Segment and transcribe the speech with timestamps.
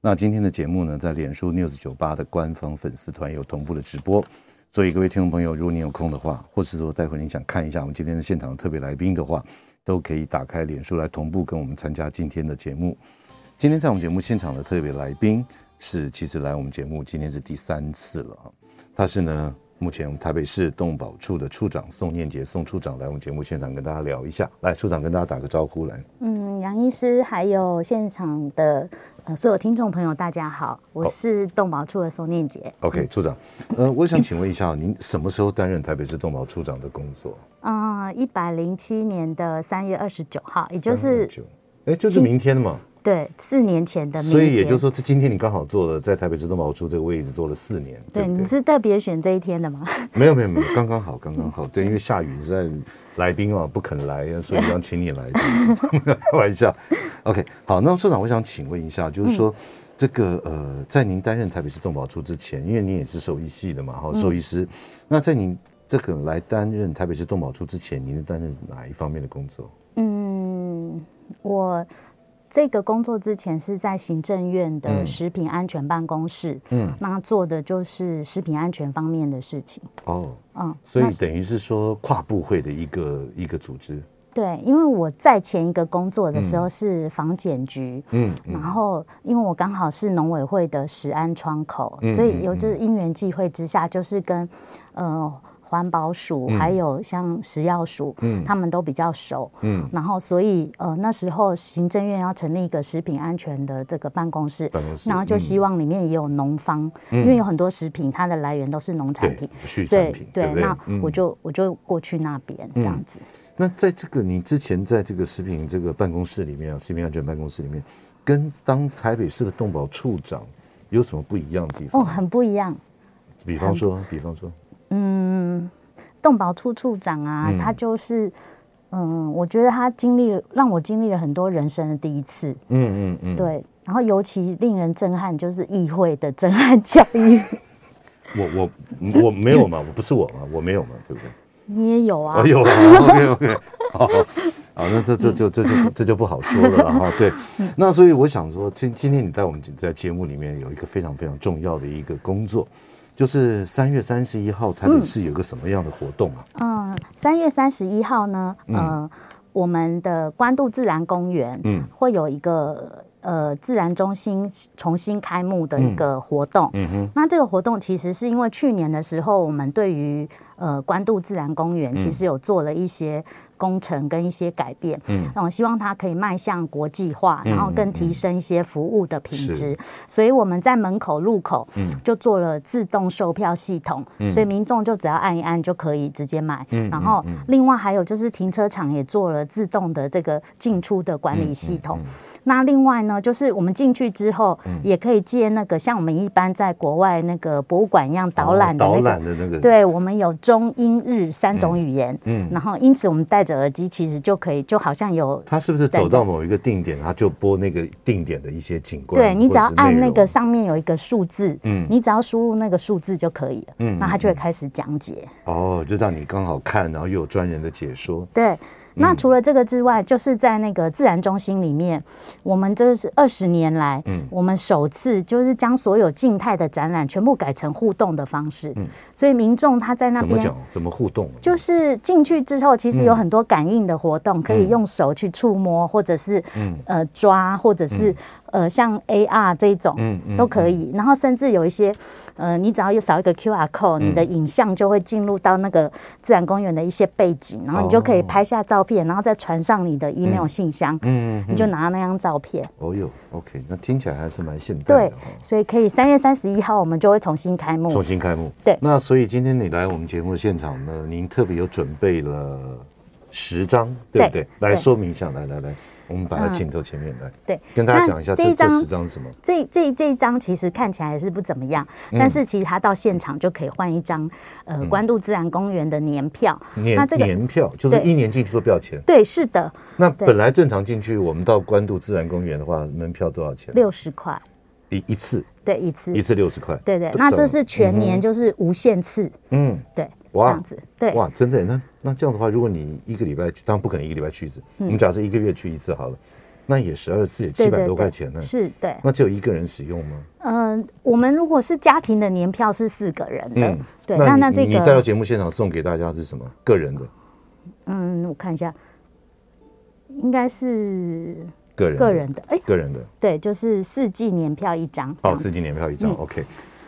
[0.00, 4.24] 那今天的节目呢，在脸书 News 酒吧的官方粉丝团有同步的直播，
[4.70, 9.44] 所以各位听众朋友，如果你有空的话，或是说待会你想看一下我们今天的现场的特别来宾的话，
[9.82, 12.96] 都可以打开脸书来同步跟我们参加今天的节目。
[13.56, 15.44] 今天在我们节目现场的特别来宾
[15.80, 18.52] 是，其实来我们节目今天是第三次了，
[18.94, 19.56] 他是呢。
[19.80, 26.02] 目前我们台北市动保处的处长宋念杰宋处长来我们节目现场跟大家聊一下，来处长跟大家打个招呼来。
[26.18, 28.88] 嗯，杨医师还有现场的
[29.22, 32.60] 呃所有听众朋友，大家好，我是动保处的宋念杰。
[32.80, 32.92] Oh.
[32.92, 33.36] OK，处长，
[33.76, 37.38] 呃，我想请问一下，您什么时候担任台北市动保处长的工作？
[37.60, 41.30] 嗯，一百零七年的三月二十九号，也就是
[41.84, 42.80] 哎，就是明天嘛。
[43.02, 48.02] 对，四年前的，所以也就是说，这今天你刚好坐了在台北市动保处这个位置坐了四年。
[48.12, 49.84] 对，对对，你是特别选这一天的吗？
[50.12, 51.66] 没有没有没有，刚刚好刚刚好。
[51.66, 52.68] 对，因为下雨实在
[53.16, 55.30] 来宾啊不肯来，所以想请你来。
[56.32, 56.74] 开玩笑。
[57.22, 59.54] OK，好，那社长，我想请问一下，就是说、嗯、
[59.96, 64.62] 这个呃，在您担任台北市动保处之前，因为您也是兽医系的嘛，哈，兽医师。
[64.62, 64.68] 嗯、
[65.08, 65.56] 那在您
[65.88, 69.70] 这个来担任台北市动保处之前，您是担任哪一方面的工作？
[69.96, 71.00] 嗯，
[71.40, 71.86] 我。
[72.50, 79.82] 这个工作之前是在行政院的食品安全办公室，嗯，那做的就是食品安全方面的事情。
[80.06, 84.02] 哦，嗯，所以等于是说跨部会的一个一个组织。
[84.32, 94.48] 对，因为我在前一个工作的时候是防检局，嗯，然后因为我刚好是农委会的食安窗口，所以有就是因缘际会之下，就是跟
[94.94, 95.32] 呃。
[95.68, 113.18] 环保署还有像食药署，嗯，他们都比较熟，嗯，然后所以呃那时候行政院要成立一个食品安全的这个办公室，办公室，然后就希望里面也有农方，嗯，因为有很多食品它的来源都是农产品，畜产品，对，那我就我就过去那边这样子。
[113.54, 117.82] 那在这个你之前在这个食品这个办公室里面啊，食品安全办公室里面，
[118.24, 120.42] 跟当台北市的动保处长
[120.88, 122.00] 有什么不一样的地方？
[122.00, 122.74] 哦，很不一样。
[123.44, 124.50] 比方说，比方说。
[126.18, 128.30] 嗯，动保处处长啊，嗯、他就是，
[128.90, 132.48] 嗯，我觉得他经历了，让我经历了很多人生的第一次。
[132.68, 133.64] 嗯嗯嗯，嗯对。
[133.84, 137.40] 然后尤其令人震撼，就是议会的震撼教育。
[138.36, 138.70] 我
[139.14, 141.30] 我我没有嘛，我不是我嘛，我没有嘛，对不对？
[141.64, 142.38] 你也有啊？
[142.38, 142.70] 我有啊。
[143.00, 143.56] OK OK，
[143.92, 144.08] 好，好，
[144.74, 147.10] 好，那这这就这就这就不好说了 哈。
[147.16, 147.32] 对，
[147.76, 152.68] 那所以我想说，今今天你在我们在节目里面有一个非常非常重要的一个工作。
[153.18, 156.44] 就是三月三十一号，台北市有个什么样的活动啊？
[156.60, 159.10] 嗯，三、呃、月三十一号呢，呃，嗯、
[159.52, 166.70] 我们的关渡自然公园，嗯，会有一个呃自然中心重新开幕的一个活动。
[166.74, 173.24] 嗯，嗯哼，那这个活动其实是因为去年的时候，我们对于呃关渡自然公园其实有做了一些。
[173.58, 179.76] 工程跟一些改变，嗯，我希望它可以迈向国际化，然后更提升一些服务的品质。
[180.06, 184.02] 所以我们在门口入口，嗯，就做了自动售票系统，
[184.32, 186.66] 所以民众就只要按一按就可以直接买。
[186.90, 191.98] 然后另外还有就是停车场也做了自动的这个进出的管理系统。
[192.48, 205.40] 那另外呢，就是我们进去之后，也可以借那个像我们一般在国外那个博物馆一样导览的那个，导览的那个，对，我们有中英日三种语言，嗯，然后因此我们戴着耳机，其实就可以就好像有。
[205.44, 209.20] 他是不是走到某一个定点，他就播那个定点的一些景观？
[209.20, 215.28] 对，你只要按那个上面有一个数字，嗯，你只要输入那个数字就可以了，嗯，那他就会开始讲解。
[215.44, 218.26] 哦，就让你刚好看，然后又有专人的解说。
[218.32, 218.56] 对。
[218.98, 222.02] 那除了这个之外，就是在那个自然中心里面，
[222.42, 230.56] 我们这是二十年来，嗯，我们首次就是将所有静态的展览全部改成互动的方式，嗯，所以民众他在那边怎么讲？
[230.70, 231.30] 怎么互动？
[231.40, 236.74] 就是进去之后，其实有很多感应的活动，可以用手去触摸，或者是嗯。
[236.86, 238.14] 呃抓，或者是。
[238.52, 240.90] 呃，像 AR 这一种，嗯，嗯都可以。
[240.94, 241.94] 然后甚至有一些，
[242.36, 245.90] 呃，你只要有扫一个 QR code，、嗯、你的影像就会进入到那个
[246.22, 252.64] 自然公园的一些背景，然后你就可以拍下照片，然后再传上你的 email 信箱，嗯，你就拿那张照片。
[252.78, 255.08] 哦哟，OK，那听起来还是蛮现代的。
[255.08, 255.12] 对，
[255.42, 257.90] 所以可以三月三十一号我们就会重新开幕。
[257.90, 258.50] 重新开幕。
[258.64, 258.76] 对。
[258.80, 262.58] 那所以今天你来我们节目的现场呢，您特别有准备了
[263.30, 264.32] 十张，对不？
[264.32, 265.74] 对来说明一下，来来来。
[266.08, 269.30] 我们把它镜头前面来，对，跟大家讲一下这这十张是什么？
[269.42, 274.28] 这这这一张其实看起来是不怎么样，但是其实它到现场就可以换一张
[274.64, 276.60] 呃关渡自然公园的年票。
[276.74, 279.00] 年年票就是一年进去都不要钱。
[279.06, 279.70] 对，是的。
[279.96, 283.74] 那本来正常进去，我们到关渡自然公园的话，门票多少钱？
[283.74, 284.40] 六十块。
[284.90, 285.44] 一一次。
[285.64, 286.14] 对，一次。
[286.14, 286.74] 一次六十块。
[286.84, 289.30] 对对，那这是全年就是无限次。
[289.50, 290.08] 嗯，对。
[290.32, 296.18] 哇，这样子，对，哇，真的，那那这样的话，如果你一个礼拜去，当然不可能一个礼拜去一次，我们假设一个月去一次好了，
[296.66, 300.22] 那也十二次也七百多块钱呢，是，对，那只有一个人使用吗？
[300.40, 306.44] 嗯，我们如果是家庭的年票是四个人的，对，那那这个你带到节目现场送给大家是什么？
[306.62, 307.00] 个人的？
[307.86, 308.74] 嗯，我看一下，
[310.08, 311.36] 应该是
[311.74, 316.44] 个人个人的，哎，个人的，对，就是四季年票一张，哦，四季年票一张，OK，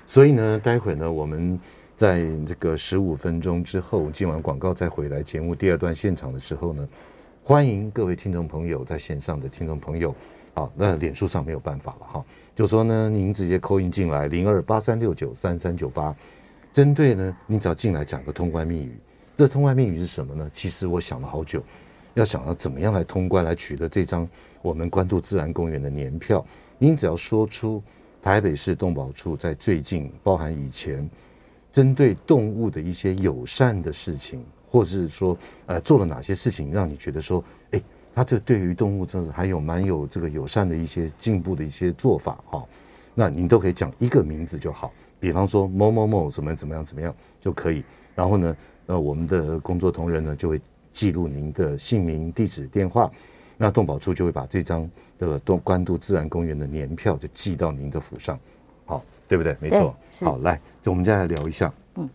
[0.07, 1.59] 所以呢，待会呢，我们。
[2.01, 6.89] 在这个十五分钟之后，进完广告再回来节目第二段现场的时候呢，
[7.45, 10.17] 欢迎各位听众朋友在线上的听众朋友，
[10.55, 12.25] 好，那脸书上没有办法了哈，
[12.57, 16.17] 就说呢，您直接 call in 进来零二八三六九三三九八，
[16.73, 18.99] 针对呢，你只要进来讲个通关密语，
[19.37, 20.51] 这通关密语是什么呢？
[20.55, 21.63] 其实我想了好久，
[22.15, 24.27] 要想要怎么样来通关来取得这张
[24.63, 26.43] 我们关渡自然公园的年票，
[26.79, 27.83] 您只要说出
[28.23, 31.07] 台北市动保处在最近，包含以前。
[31.73, 35.37] 针对动物的一些友善的事情，或者是说，
[35.67, 37.83] 呃，做了哪些事情让你觉得说，哎，
[38.15, 42.67] 他这对于动物真的还有蛮有这个友善的一些进步的一些做法哈，
[43.15, 47.85] 那您都可以讲一个名字就好，比方说某某某怎么怎么样怎么样就可以。
[48.15, 48.57] 然后呢，
[48.87, 50.61] 呃，我们的工作同仁呢就会
[50.93, 53.11] 记录您的姓名、地址、电话，
[53.57, 58.39] 那动保处就会把这张的东关渡自然公园的年票就寄到您的府上。
[59.31, 59.57] 对不对？
[59.61, 59.95] 没错。
[60.23, 62.11] 好，来，就我们再来聊一下，嗯，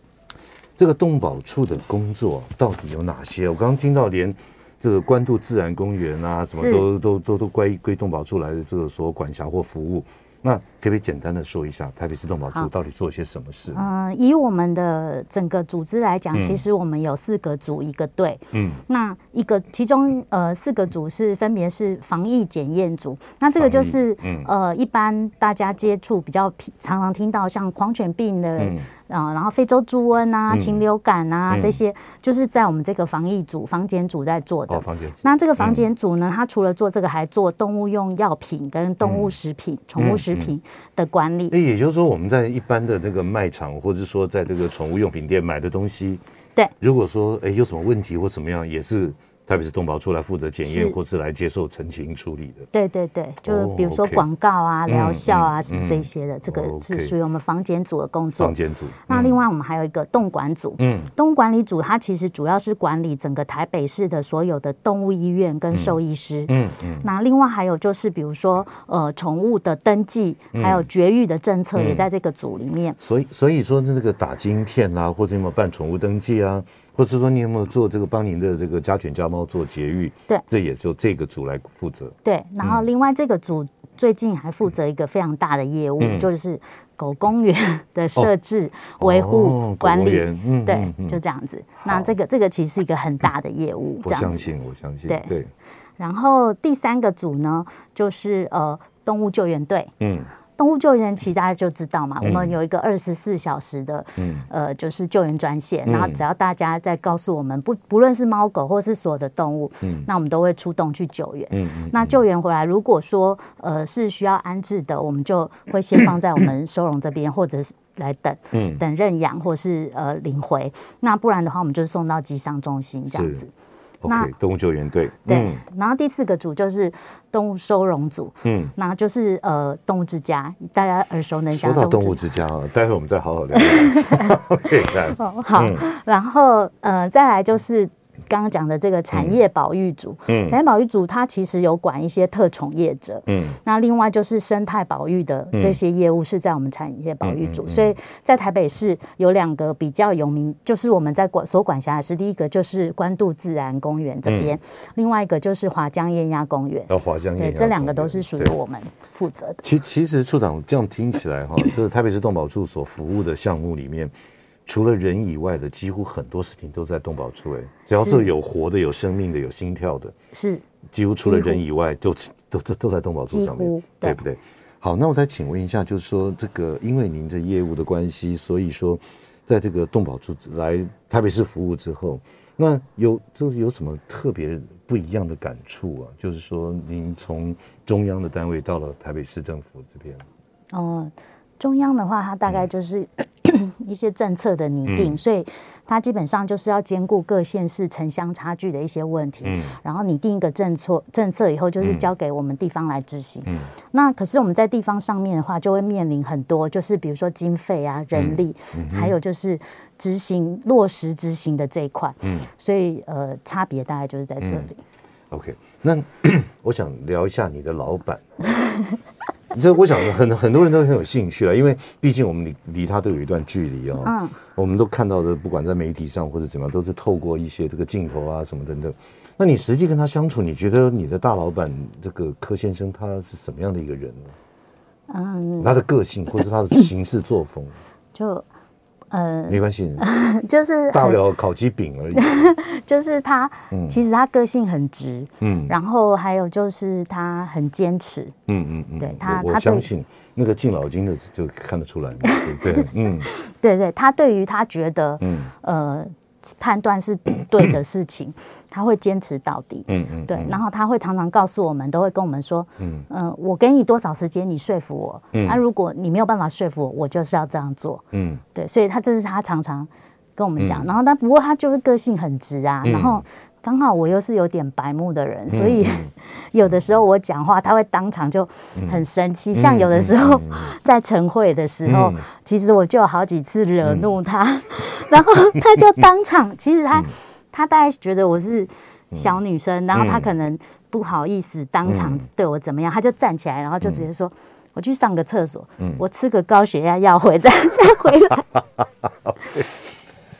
[0.76, 3.48] 这个动保处的工作到底有哪些？
[3.48, 4.32] 我刚刚听到连
[4.78, 10.04] 这个关渡自然公园啊，什么都都都都归归动保处来的这个所管辖或服务。
[10.42, 13.72] 那可不可以简单的说一下台北市动保处到底做些什么事？
[13.76, 18.38] 嗯、呃，以我们的整个组织来讲，其实我们有四个组一个队。
[18.52, 23.18] 嗯，那一个其中呃四个组是分别是防疫检验组。
[23.40, 28.60] 那这个就是、嗯、呃一般大家接触比较常常听到像狂犬病的。
[29.08, 34.76] 嗯啊，然后非洲猪瘟啊、禽流感啊、嗯、这些，就是在我们这个防疫组、防检组在做的。
[34.76, 35.14] 哦，防检组。
[35.22, 40.60] 那这个防检组呢，它除了做这个，还做动物用药品跟动物食品、宠、嗯、物食品
[40.94, 41.48] 的管理。
[41.52, 46.18] 哎，也就是说，我们在一般的这个卖场，或者说在这个宠物用品店买的东西，
[46.54, 49.12] 对，如果说哎有什么问题或怎么样，也是。
[49.46, 52.66] 特别是动保处来负责检验，或是来接受澄清处理的。
[52.72, 58.44] 对对对，就比如说广告啊、疗效啊什么这些的，这个是属于我们房检组的工作。
[58.44, 58.84] 房检组。
[59.06, 60.74] 那另外我们还有一个动管组。
[60.78, 60.98] 嗯。
[61.14, 66.44] 动物管理组它其实主要是管理整个台北市的所有的动物医院跟兽医师。
[66.48, 66.96] 嗯嗯。
[67.04, 72.92] 那另外还有就是比如说呃宠物的登记，还有绝育的政策也在这个组里面。
[72.98, 76.60] 所以所以说那个打晶片啦，或者有没有办宠物登记啊？
[76.96, 80.10] 或者说你有没有做这个帮您的这个家犬家猫做绝育？
[80.26, 82.10] 对，这也就这个组来负责。
[82.24, 83.66] 对，然后另外这个组
[83.96, 86.58] 最近还负责一个非常大的业务，嗯、就是
[86.96, 87.54] 狗公园
[87.92, 90.18] 的设置、哦、维护、管理。
[90.20, 91.62] 哦嗯、对，嗯嗯、就这样子。
[91.84, 94.00] 那这个这个其实是一个很大的业务。
[94.02, 95.06] 我相信，我相信。
[95.06, 95.46] 对对。
[95.98, 97.64] 然后第三个组呢，
[97.94, 99.86] 就是呃动物救援队。
[100.00, 100.18] 嗯。
[100.56, 111.46] 动物救援其实大家就知道嘛，嗯、我们有一个二十四小时的，嗯、呃，就是救援专线，嗯、然后只要大家在告诉我们，不不论是猫狗或是所有的动物，嗯、那我们都会出动去救援。
[111.92, 120.72] 那救援回来，如果说呃是需要安置的，我们就会先放在我们收容这边，或者是来等，嗯、等认养或是呃领回。
[121.00, 123.48] 那不然的话，我们就送到机伤中心这样子。
[124.02, 126.92] 那 okay, 动物救援队对，嗯、然后第四个组就是
[127.30, 131.72] 动物收容组，嗯，那就是呃动物之家，大家耳熟能详。
[131.72, 133.58] 说到动物之家啊，待会我们再好好聊。
[134.48, 137.88] OK，来，好，嗯、然后呃再来就是。
[138.28, 154.58] 刚刚讲的这个产业保育组，嗯，产业保育组它其实有管一些特宠业者，嗯，那另外就是生态保育的这些业务是在我们产业保育组，所以在台北市有两个比较有名，就是我们在管所管辖的是第一个就是关渡自然公园这边，
[154.94, 158.80] 另外一个就是华江雁鸭公园，哦，华江雁鸭，对，这两个都是属于我们
[159.14, 159.56] 负责的。
[159.62, 164.10] 其其实处长这样听起来哈，这个台北市动保处所服务的项目里面。
[164.66, 167.54] 除了人以外的，几乎很多事情都在动保处。
[167.54, 172.12] 哎，只要是有活的、有生命的、有心跳的，是几乎除了人以外，都
[172.50, 174.36] 都都都在动保处上面，对不对？
[174.80, 178.98] 好，那我再请问一下，就是说这个，因为您的业务的关系，所以说，
[179.44, 182.20] 在这个动保处来台北市服务之后，
[182.56, 186.08] 那有就是有什么特别不一样的感触啊？
[186.18, 187.54] 就是说，您从
[187.84, 190.16] 中央的单位到了台北市政府这边。
[190.72, 191.10] 哦，
[191.58, 193.26] 中央的话，它大概就是、嗯、
[193.86, 195.44] 一些政策的拟定，嗯、所以
[195.86, 199.44] 它基本上就是要兼顾各县市城乡差距的一些问题。
[199.46, 203.42] 嗯，然后拟定一个政策政策以后，就是交给我们地方来执行。
[203.46, 203.58] 嗯，
[203.92, 208.54] 那可是我们在地方上面的话，就会面临很多，就是比如说经费啊、人力，
[208.92, 209.58] 还有就是
[209.96, 212.12] 执行落实执行的这一块。
[212.22, 214.76] 嗯，所以呃，差别大概就是在这里。
[214.78, 214.84] 嗯、
[215.30, 215.96] OK，那
[216.62, 218.18] 我想聊一下你的老板。
[219.60, 224.02] 这我想很很多人都很有兴趣了，因为毕竟我们离离他都有一段距离哦。
[224.06, 228.92] 嗯，我们都看到的，不管在媒体上或者怎么样，都是透过一些这个镜头啊什么等等。
[229.36, 234.30] 那你实际跟他相处，你觉得你的大老板这个柯先生他是什么样的一个人呢？
[235.14, 237.64] 嗯，他的个性或者他的行事作风，
[238.12, 238.44] 就。
[239.10, 239.94] 呃，没关系，
[240.48, 242.14] 就是大不了烤鸡饼而已。
[242.84, 252.12] 就是他，嗯、其实他个性很直，嗯，然后还有就是他很坚持，嗯嗯嗯，对他，我，我相信那个敬老金的就看得出来，
[252.62, 253.20] 对， 对，嗯，
[253.60, 255.38] 对对，他对于他觉得，嗯。
[255.62, 256.06] 呃。
[256.58, 257.16] 判断是
[257.50, 258.32] 对的事情，
[258.70, 259.84] 他会坚持到底。
[259.88, 260.46] 嗯嗯，对。
[260.48, 265.22] 然后他会常常告诉我们，都会跟我们说，嗯嗯，我给你多少时间，你说服我。
[265.32, 265.46] 嗯。
[265.46, 268.02] 那如果你没有办法说服我，我就是要这样做。
[268.10, 268.36] 嗯。
[268.52, 269.86] 对，所以他这是他常常
[270.34, 270.84] 跟我们讲。
[270.84, 272.82] 然后但不过他就是个性很直啊。
[272.84, 273.22] 然后
[273.66, 275.84] 刚好我又是有点白目的人，所以
[276.52, 278.48] 有的时候我讲话，他会当场就
[278.88, 279.52] 很生气。
[279.52, 280.40] 像有的时候
[280.84, 282.12] 在晨会的时候，
[282.44, 284.44] 其实我就有好几次惹怒他。
[285.10, 287.06] 然后他就当场， 其实他、嗯、
[287.50, 288.64] 他大概觉得我是
[289.10, 290.56] 小女生，嗯、然后他可能
[290.88, 294.38] 不好意思当场对我怎么样，嗯、他就站起来，然后就直接说：“嗯、
[294.74, 298.44] 我去上个厕所，嗯、我吃个高血压药回再再回来。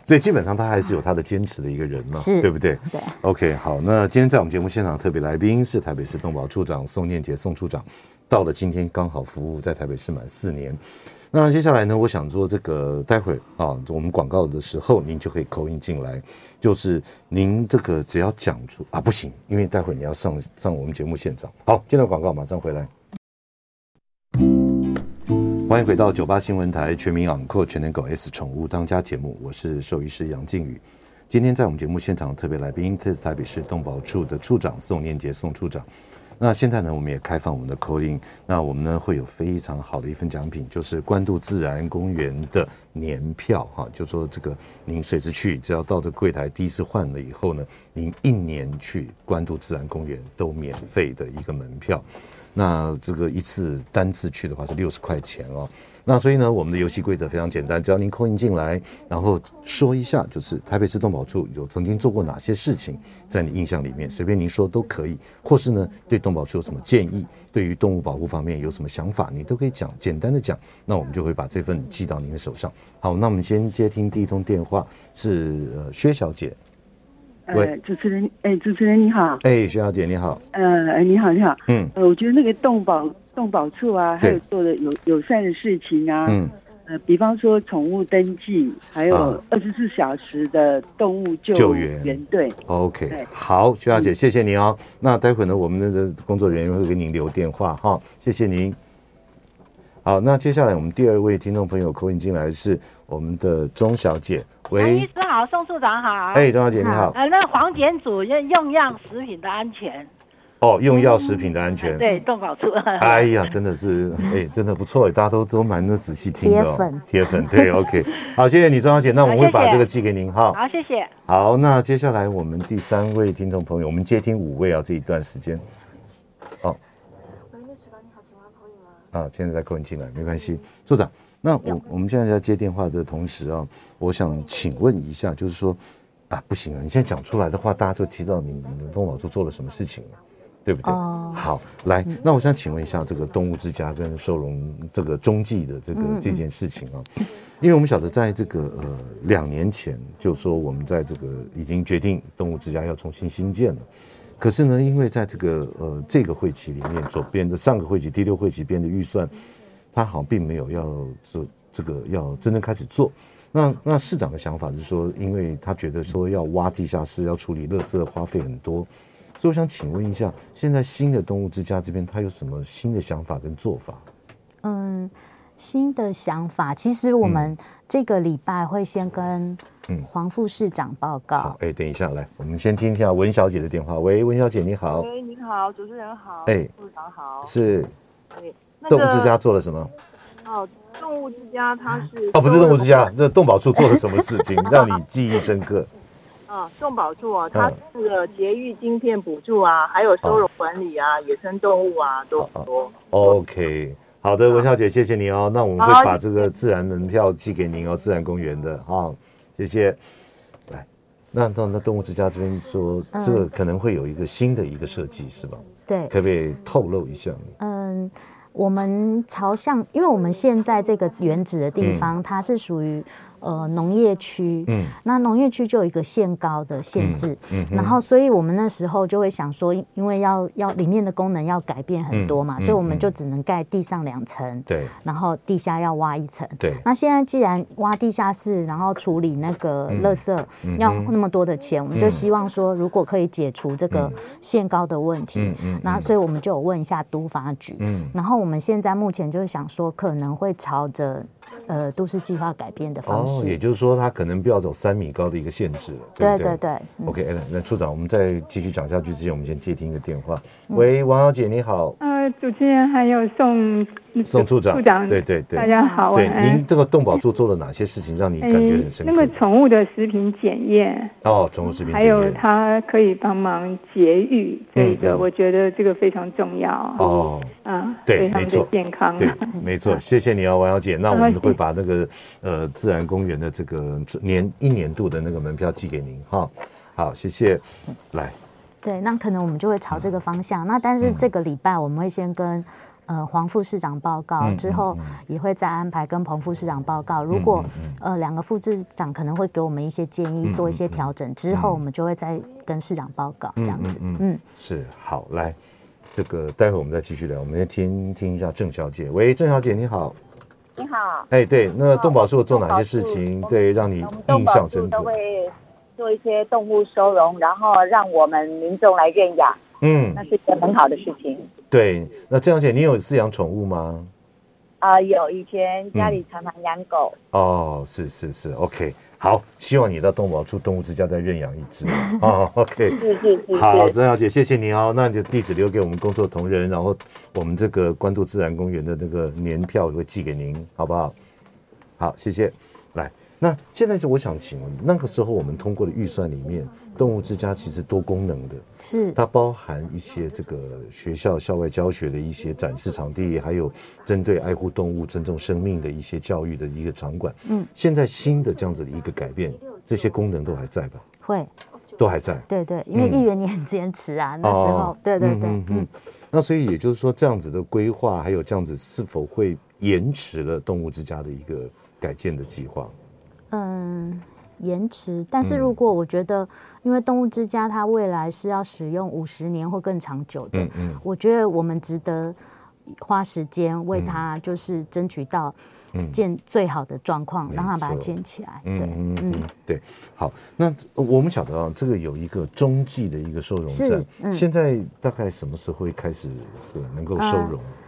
[0.06, 2.78] 所以基本上他还是有他的坚持的一个人嘛，对不对？
[2.92, 3.00] 对。
[3.22, 7.84] OK，好，那今天在我们节目现场特别来宾是台北市动保处长宋念杰宋处长，
[8.28, 10.76] 到了今天刚好服务在台北市满四年。
[11.32, 16.22] 那接下来呢，我想说这个，待会儿啊，我们广告的时候，您就可以 call in 进来，
[16.60, 21.50] 就是您这个只要讲出啊，不行，因为待会儿你要上上我们节目现场。
[21.64, 22.86] 好，进到广告，马上回来。
[25.68, 30.80] 欢迎回到九八新闻台全民养狗全能狗 S 宠物当家节目，我是兽医师杨靖宇。
[31.28, 35.85] 今天在我们节目现场特别来宾，特别是台北市动保处的处长宋念杰宋处长。
[36.38, 52.00] 那现在呢，我们也开放我们的 call in，那我们呢会有非常好的一份奖品，就是关渡自然公园的年票哈，就说这个您随时去，只要到这柜台第一次换了以后呢，您一年去关渡自然公园都免费的一个门票，
[52.58, 55.68] 那这个一次单次去的话是六十块钱哦。
[56.08, 62.96] 那所以呢，我们的游戏规则非常简单，只要您 call in 进来，然后说一下，就是台北市动保处有曾经做过哪些事情，
[63.28, 72.72] 在你印象里面，随便您说都可以，或是呢，对动保处有什么建议，对于动物保护方面有什么想法，你都可以讲，简单的讲，那我们就会把这份寄到您的手上。
[73.00, 76.56] 好，那我们先接听第一通电话，是呃薛小姐。
[77.54, 79.38] 喂，呃、主持人，哎、欸，主持人你好。
[79.42, 80.40] 哎，徐小姐你好。
[80.52, 81.56] 呃，你好，你好。
[81.68, 81.88] 嗯。
[81.94, 83.08] 呃，我觉得那个动保。
[83.36, 86.48] 动保处啊，还有做的友友善的事情啊，嗯，
[86.86, 92.50] 呃，比方说宠物登记，还有二十四小时的动物救救援队。
[92.64, 94.74] OK，好，徐小姐，谢谢你哦。
[94.78, 98.74] 嗯、那待会呢，我们的工作人员会给您留电话哈，谢谢您。
[100.02, 110.06] 好，那接下来我们第二位听众朋友 call in 进来是我们的钟小姐，喂，医师好，宋处长好，哎，钟小姐你好，呃，那黄检组用用药食品的安全。
[110.61, 112.70] 哦，用药食品的安全，嗯、对动保处。
[113.00, 116.62] 哎呀，真的是，哎，真的不错，大家都都蛮的仔细听的、哦。
[116.62, 118.02] 铁粉，铁粉，对， OK，
[118.35, 120.52] 好，谢谢你，钟小姐，那我们会把这个寄给您哈。
[120.54, 121.06] 好，谢谢。
[121.26, 125.61] 好，那接下来我们第三位听众朋友，我们接听五位啊，这一段时间。
[126.62, 126.75] 哦。
[127.52, 129.20] 喂，那处长你好，请问可以吗？
[129.20, 130.58] 啊，现在在扣你进来，没关系。
[130.87, 131.08] 处长，
[131.46, 133.64] 那我我们现在在接电话的同时啊，
[134.00, 135.76] 我想请问一下，就是说，
[136.26, 140.18] 啊，不行啊，你现在讲出来的话，大家都提到你你们动保处做了什么事情了。
[140.64, 140.92] 对不对？
[140.92, 146.98] 哦，好，来，那我想请问一下，这个动物之家跟收容这个中继的这个这件事情啊，
[147.60, 153.80] 因为我们晓得，在这个呃两年前，就说我们在这个已经决定动物之家要重新新建了，
[154.40, 159.30] 可是呢，因为在这个呃这个会期里面所编的上个会期第六会期编的预算，
[159.96, 160.84] 他好像并没有要
[161.22, 163.10] 做这个要真正开始做。
[163.50, 168.86] 那那市长的想法是说，因为他觉得说要挖地下室，要处理垃圾，花费很多。
[169.38, 173.94] 所以我想请问一下，现在新的动物之家这边，他有什么新的想法跟做法？
[174.64, 175.10] 嗯，
[175.56, 177.56] 新的想法，其实我们
[177.88, 179.56] 这个礼拜会先跟
[179.88, 181.38] 嗯，黄副市长报告。
[181.38, 183.98] 好，哎，等一下，来，我们先听一下文小姐的电话。
[183.98, 185.00] 喂，文小姐，你好。
[185.00, 186.44] 喂，你好，主持人好。
[186.48, 187.42] 哎，部长好。
[187.46, 187.86] 是。
[188.38, 188.54] 对，
[188.88, 189.90] 动物之家做了什么？
[190.46, 190.68] 哦，
[191.00, 195.84] 动物之家它是哦，不是动物之家，那动保处做了什么事情 让你记忆深刻？
[196.46, 202.90] 啊，动保处啊，它那个节育晶片补助啊，还有收容管理啊，野生动物啊，都很多。
[203.10, 205.50] OK，好的，文小姐，谢谢你哦。
[205.52, 209.12] 那我们会把这个自然门票寄给您哦，自然公园的，好，
[209.58, 209.90] 谢谢。
[210.70, 210.86] 来，
[211.32, 215.58] 那到那动物之家这边说，这个可能会有一个新的一个设计，是吧？
[215.84, 217.32] 对，可不可以透露一下？
[217.58, 218.08] 嗯。
[218.56, 223.04] 我们朝向，因为我们现在这个原址的地方，它是属于。
[223.46, 236.74] 呃，农业区，嗯，那农业区就有一个限高的限制，嗯，嗯，然后，所以我们那时候就会想说，因为要要里面的功能要改变很多嘛，嗯，所以我们就只能盖地上两层，对，然后地下要挖一层，对。
[236.84, 240.36] 那现在既然挖地下室，然后处理那个垃圾
[240.80, 251.24] 要那么多的钱，嗯，我们就希望说，如果可以解除这个限高的问题，嗯嗯，那所以我们就有问一下都发局，嗯，然后我们现在目前就是想说，可能会朝着。
[251.66, 255.98] 呃，都市计划改变的方式，哦，也就是说，它可能不要走三米高的一个限制了。
[256.14, 256.70] 对对对。
[257.04, 260.40] OK，那处长，我们在继续讲下去之前，我们先接听一个电话。
[260.68, 261.94] 喂，王小姐，你好。
[262.00, 263.86] 呃，主持人还有宋
[264.25, 266.14] 宋处长，处长，对对对，大家好。
[266.16, 269.12] 对，您这个动保处做了哪些事情，让你感觉很深刻？
[269.12, 277.40] 那个宠物的食品检验哦，宠物食品检验，还有它可以帮忙节育，这个我觉得这个非常重要哦。
[277.62, 279.28] 啊，对，没错，健康，对，
[279.62, 280.96] 没错，谢谢你哦，王小姐。
[280.96, 282.08] 那我们会把那个
[282.42, 286.49] 呃自然公园的这个年一年度的那个门票寄给您哈。
[286.94, 287.61] 好，谢谢。
[288.12, 288.30] 来，
[288.80, 290.66] 对，那可能我们就会朝这个方向。
[290.66, 292.64] 那但是这个礼拜我们会先跟
[293.06, 294.96] 呃黄副市长报告，之后
[295.26, 297.25] 也会再安排跟彭副市长报告。
[297.25, 297.64] 如果
[298.00, 303.98] 呃两个副市长可能会给我们一些建议，做一些调整，之后我们就会再跟市长报告这样子。
[304.00, 305.54] 嗯，是，好，来。
[306.14, 309.10] 这个待会我们再继续聊，我们先听听一下郑小姐。
[309.10, 310.14] 喂，郑小姐你好。
[310.75, 311.26] 你好。
[311.28, 313.98] 哎，对，那动保处做哪些事情，对，让你
[314.28, 314.96] 印象深刻？
[314.96, 315.12] 都会
[315.95, 319.54] 做一些动物收容，然后让我们民众来认养。
[319.82, 321.38] 嗯，那是一件很好的事情。
[321.76, 324.02] 对，那郑小姐，你有饲养宠物吗？
[324.78, 327.12] 啊、呃，有，以前家里常常养狗。
[327.32, 328.95] 嗯、哦，是是是，OK。
[329.19, 331.84] 好，希望你到动保处动物之家再认养一只
[332.23, 332.50] 哦。
[332.54, 333.56] OK，是是是。
[333.56, 334.95] 好，郑小姐，谢谢你哦。
[334.97, 336.97] 那你的地址留给我们工作同仁，然后
[337.34, 341.15] 我们这个关渡自然公园的那个年票也会寄给您，好不好？
[341.99, 342.50] 好，谢谢。
[342.95, 350.56] 来，那现在就我想请问，那个时候我们通过的预算里面，动物之家其实多功能的，是它包含一些这个
[350.91, 353.71] 学校校外教学的一些展示场地，还有
[354.04, 357.35] 针对爱护动物、尊重生命的一些教育的一个场馆。
[357.49, 359.54] 嗯，现在新的这样子的一个改变，
[359.87, 361.00] 这些功能都还在吧？
[361.21, 361.47] 会，
[361.99, 362.37] 都还在。
[362.49, 365.87] 对对，因为议员你很坚持啊，那时候，对对对，嗯。
[366.30, 371.69] 那所以也就是说，这样子的规划，还有这样子是否会延迟了动物之家的一个
[372.00, 372.89] 改建的计划？
[373.50, 374.21] 嗯。
[374.58, 376.49] 延迟，但是如果我觉得，
[376.82, 382.34] 因为动物之家它未来是要使用五十年或更长久的，嗯嗯，我觉得我们值得
[383.00, 385.54] 花时间为它，就是争取到
[386.12, 388.60] 建最好的状况，让它把它建起来。
[388.64, 389.32] 对，嗯嗯，
[389.64, 389.80] 对。
[390.14, 396.28] 好，那我们晓得啊，这个有一个中继的一个收容站，嗯，现在大概什么时候会开始
[396.95, 397.60] 能够收容？
[397.60, 397.85] 呃，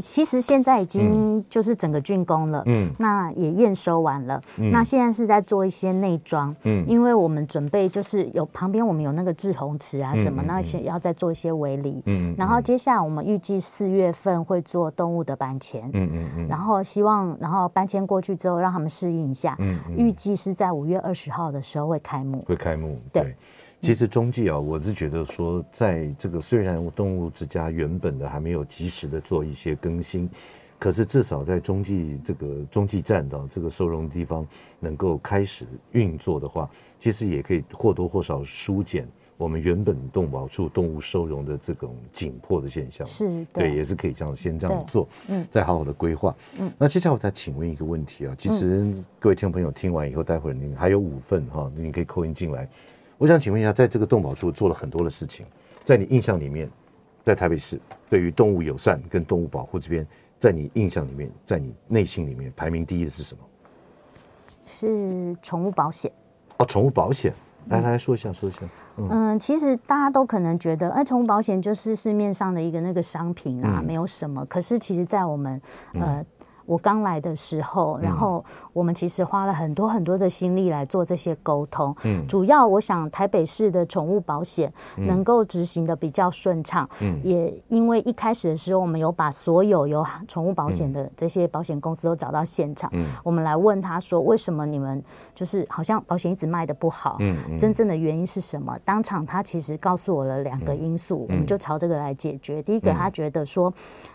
[0.00, 23.34] 其实现在已经就是整个竣工了，嗯，那也验收完了，嗯，那现在是在做一些内装，嗯，因为我们准备就是有旁边我们有那个制洪池啊什么，嗯，那些要再做一些围篱，嗯，然后接下来我们预计四月份会做动物的搬迁，嗯嗯嗯，然后希望然后搬迁过去之后让他们适应一下，嗯，预计是在五月二十号的时候会开幕，会开幕，对。
[23.84, 30.28] 对其实中继啊，我是觉得说，在这个虽然动物之家原本的还没有及时的做一些更新，
[30.78, 34.46] 可是至少在中继这个中继站的这个收容地方
[34.80, 36.68] 能够开始运作的话，
[36.98, 43.06] 其实也可以或多或少疏解我们原本动保处动物收容的这种紧迫的现象。
[43.06, 46.34] 是，对，对，也是可以这样先这样做，嗯，再好好的规划。
[46.58, 52.66] 嗯，那接下来我再请问一个问题啊，其实各位听众朋友听完以后，待会儿你还有五份哈，你可以扣音进来。
[53.16, 55.46] 我想请问一下，在这个动保处做了很多的事情，
[55.84, 56.68] 在你印象里面，
[57.24, 60.06] 在台北市对于动物友善跟动物保护这边，
[60.38, 63.40] 在你印象里面，在你内心里面排名第一的是什么？
[64.66, 66.10] 是宠物保险。
[66.58, 67.32] 哦，宠物保险，
[67.68, 68.60] 来来说一下，说一下。
[68.96, 74.44] 嗯，嗯，其实大家都可能觉得，哎，宠物保险就是市面上的一个那个商品啊，嗯、没有什么。
[74.46, 75.60] 可是其实，在我们
[75.94, 76.16] 呃。
[76.20, 76.26] 嗯
[76.66, 81.94] 我刚来的时候，然后我们其实花了很多很多的心力来做这些沟通。
[82.04, 86.88] 嗯，主要我想台北市的宠物保险能够执行的比较顺畅。
[87.00, 92.90] 嗯，也因为一开始的时候，我们有把所有有宠物保险的这些保险公司都找到现场。
[92.94, 95.02] 嗯，我们来问他说，为什么你们
[95.34, 97.16] 就是好像保险一直卖的不好？
[97.20, 98.78] 嗯，真正的原因是什么？
[98.84, 102.62] 当场他其实告诉我了两个因素，我们就朝这个来解决。
[102.62, 103.72] 第一个，他觉得说。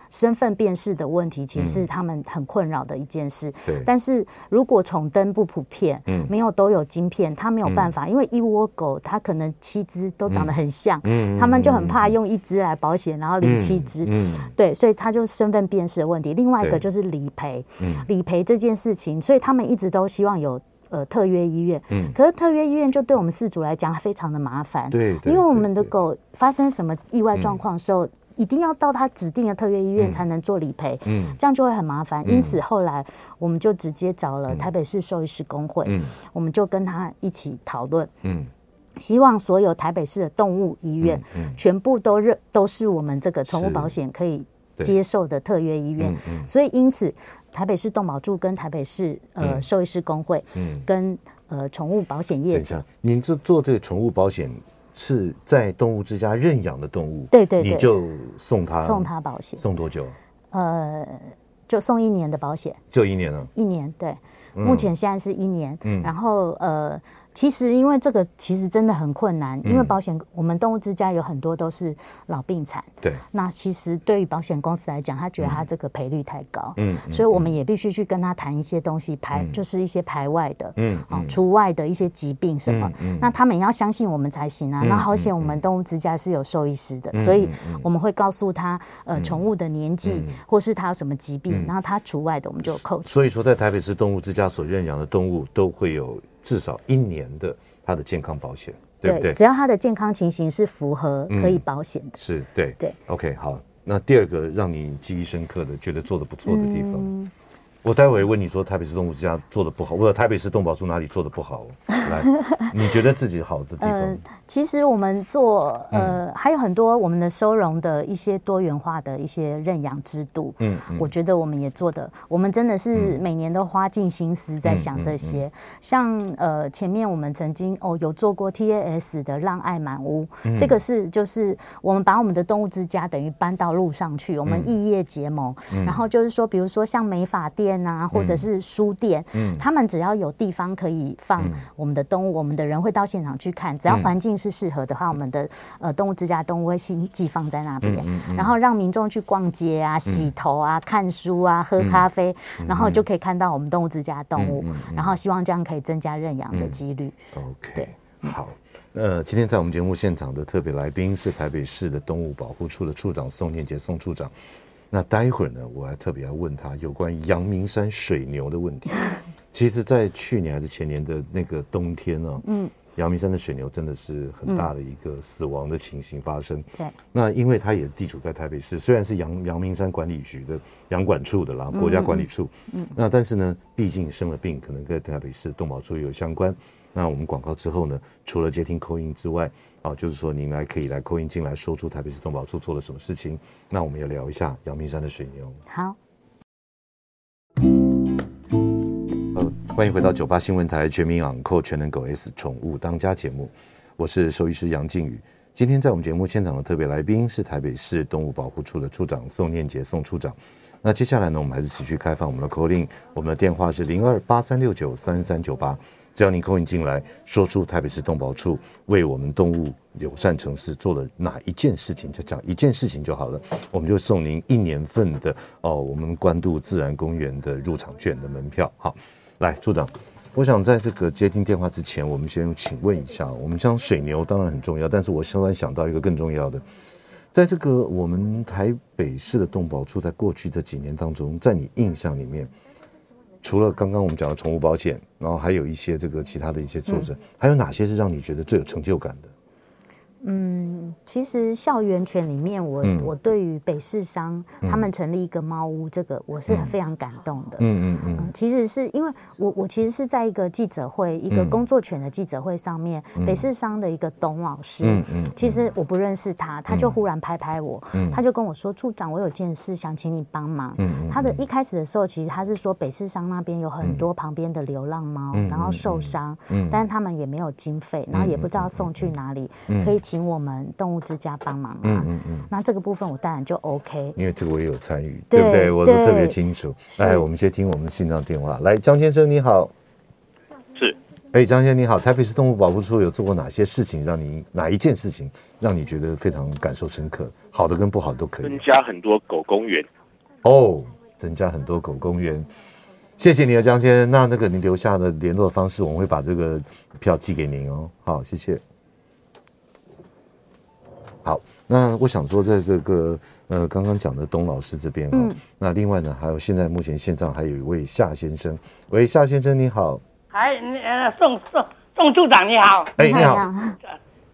[0.10, 3.52] 身份辨识的问题，其实是他们很困扰的一件事。
[3.66, 3.82] 对。
[3.86, 16.34] 但是如果宠灯不普遍，嗯，没有都有晶片，他没有办法，因为一窝狗它可能七只都长得很像，嗯，他们就很怕用一只来保险，然后领七只，嗯，对，所以他就身份辨识的问题。
[16.34, 28.08] 另外一个就是理赔，嗯，理赔这件事情，所以他们一直都希望有呃特约医院，嗯，可是特约医院就对我们饲主来讲非常的麻烦，对，因为我们的狗发生什么意外状况的时候。
[28.40, 32.26] 一定要到他指定的特约医院才能做理赔，嗯，这样就会很麻烦。
[32.26, 33.06] 因此后来
[33.38, 38.46] 我们就直接找了台北市兽医师工会，嗯，我们就跟他一起讨论，嗯，
[38.98, 44.42] 希望所有台北市的动物医院，嗯全部都认都是我们这个宠物保险可以
[44.82, 46.16] 接受的特约医院。
[46.46, 47.14] 所以因此
[47.52, 51.18] 台北市动保处跟台北市呃兽医师工会，嗯，跟
[51.50, 54.50] 呃宠物保险业者，等一下，您是做这个宠物保险？
[55.00, 58.04] 是在动物之家认养的动物，对对，你就
[58.38, 60.06] 送他送他保险，送多久？
[60.50, 61.08] 呃，
[61.68, 64.14] 就送一年的保险，就一年了，一年，对，
[64.54, 67.00] 目前现在是一年，嗯，然后呃。
[67.32, 72.84] 其实，因为这个其实真的很困难，因为保险，我们动物之家有很多都是老病残。
[73.00, 73.14] 对。
[73.32, 76.74] 那其实对于保险公司来讲，他觉得他这个赔率太高。
[76.78, 76.98] 嗯。
[77.10, 82.92] 所以我们也必须去跟他谈一些东西，排就是一些排外的，嗯，除外的一些疾病什么。
[83.00, 83.18] 嗯。
[83.22, 84.82] 那他们也要相信我们才行啊。
[84.84, 87.48] 那好险，我们动物之家是有兽医师的，所以
[87.82, 93.02] 我们会告诉他，呃，宠物的年纪或是他有什么疾病，然后他除外的，我们就扣。
[93.06, 96.20] 所以说，在台北市动物之家所认养的动物都会有。
[96.50, 99.32] 至少一年的他的健康保险，对不对？
[99.34, 102.92] 只要他的健康情形是符合可以保险的，是对对。
[103.06, 106.94] OK，好，那第二个让你记忆深刻的，觉得做的不错的地方。
[106.96, 107.30] 嗯
[107.82, 111.66] 我待会问你说台北市动物之家做的不好，或者台北市动保处哪里做的不好？
[111.88, 112.22] 来，
[112.74, 113.92] 你觉得自己好的地方？
[113.92, 125.46] 呃，其实我们做呃、嗯、还有很多我们的收容的一些多元化的一些认养制度，嗯，嗯我觉得我们也做的，我们真的是每年都花尽心思在想这些。
[125.46, 137.69] 嗯嗯嗯、像呃前面我们曾经哦有做过 TAS 的让爱满屋，嗯、这个是就是我们把我们的动物之家等于搬到路上去，我们异业结盟，嗯、然后就是说比如说像美发店。
[137.70, 141.44] 店啊，或者是书店，嗯，他们只要有地方可以放
[141.76, 143.78] 我们的动物，我们的人会到现场去看。
[143.78, 145.48] 只要环境是适合的话，我们的
[145.80, 148.04] 呃动物之家动物会先寄放在那边，
[148.36, 152.36] 然后让民众去逛街啊、洗头啊、看书啊、喝咖啡，
[152.68, 154.66] 然后就可以看到我们动物之家动物。
[154.96, 157.12] 然后希望这样可以增加认养的几率。
[157.36, 157.90] OK，对，
[158.30, 158.50] 好。
[158.94, 164.30] 呃，今天在我们节目现场的特别来宾是台北市的动物保护处的处长宋念杰宋处长。
[164.90, 168.90] 那待会儿呢，我还特别要问他有关于阳明山水牛的问题。
[169.52, 176.64] 其实，在去年还是前年的那个冬天呢，嗯，阳明山的水牛真的是很大的一个死亡的情形发生。
[176.78, 186.56] 对，那因为它也地处在台北市，虽然是阳阳明山管理局的阳管处的啦，国家管理处，嗯，那但是呢，毕竟生了病，可能跟台北市动保处有相关。
[186.94, 189.50] 那我们广告之后呢，除了接听 call in 之外，
[189.82, 193.40] 啊，就是说您来可以来 call in 进来，说出台北市动保处做了什么事情。
[193.70, 195.54] 那我们也聊一下阳明山的水牛。
[195.66, 195.96] 好，
[199.36, 203.50] 呃，欢迎回到九八新闻台全民昂扣全能狗 S 宠物当家节目，
[203.96, 205.20] 我是兽医师杨靖宇。
[205.54, 210.34] 今天在我们节目现场的特别来宾是台北市动物保护处的处长宋念杰宋处长。
[210.82, 215.78] 那接下来呢，我们还是持续开放我们的 call in，我们的电话是零二八三六九三三九八。
[216.16, 223.42] 只要你 call in 进来，说出台北市动保处为我们动物友善城市做了哪一件事情，就讲一件事情就好了，
[223.72, 228.70] 我们就送您一年份的哦，我们关渡自然公园的入场券的门票。
[228.78, 228.94] 好，
[229.38, 229.88] 来，处长，
[230.34, 236.62] 我想在这个接听电话之前，我们先请问一下，我们像水牛当然很重要，但是我突然想到一个更重要的，
[237.32, 242.46] 在这个我们台北市的动保处，在过去这几年当中，在你印象里面。
[243.42, 249.30] 除了刚刚我们讲的宠物保险，然后还有一些这个其他的一些措施，嗯、还有哪些是让你觉得最有成就感的？
[250.24, 257.58] 嗯，其实校园犬里面我，我、嗯、我对于北市商他们成立一个猫屋，这个我是非常感动的。
[257.62, 270.76] 嗯嗯嗯，其实是因为我我其实是在一个记者会，一个工作犬的记者会上面，嗯、北市商的一个董老师，嗯嗯，其实我不认识他，他就忽然拍拍我，嗯、他就跟我说：“处长，我有件事想请你帮忙。
[270.80, 276.38] 嗯”他的一开始的时候，其实他是说北市商那边有很多旁边的流浪猫，然后受伤，
[276.70, 279.50] 但是他们也没有经费，然后也不知道送去哪里，
[279.86, 285.70] 可以请我们动物之家帮忙啊，嗯嗯嗯，那这个部分我当然就 OK，因为这个我也有参与，对不对？
[285.70, 286.74] 我都特别清楚。
[286.98, 288.58] 来，我们先听我们线上电话。
[288.64, 289.70] 来，张先生你好，
[290.74, 290.98] 是，
[291.34, 297.30] 哎，张先生你好，台北市动物保护处有做过哪些事情，让你哪一件事情让你觉得非常感受深刻？
[297.52, 298.48] 好的跟不好都可以。
[298.48, 299.86] 增加很多狗公园，
[300.42, 300.84] 哦，
[301.20, 302.44] 增加很多狗公园，
[303.16, 304.10] 谢谢你啊，张先生。
[304.10, 306.60] 那那个您留下的联络方式，我们会把这个
[307.00, 307.88] 票寄给您哦。
[308.04, 308.60] 好，谢谢。
[311.24, 318.58] 好，那我想说，在这个呃刚刚讲的董老师这边哦，嗯、那另外呢，还有现在目前线上还有一位夏先生，
[318.90, 323.36] 喂，夏先生你好，嗨，呃宋宋宋处长你好，哎你好，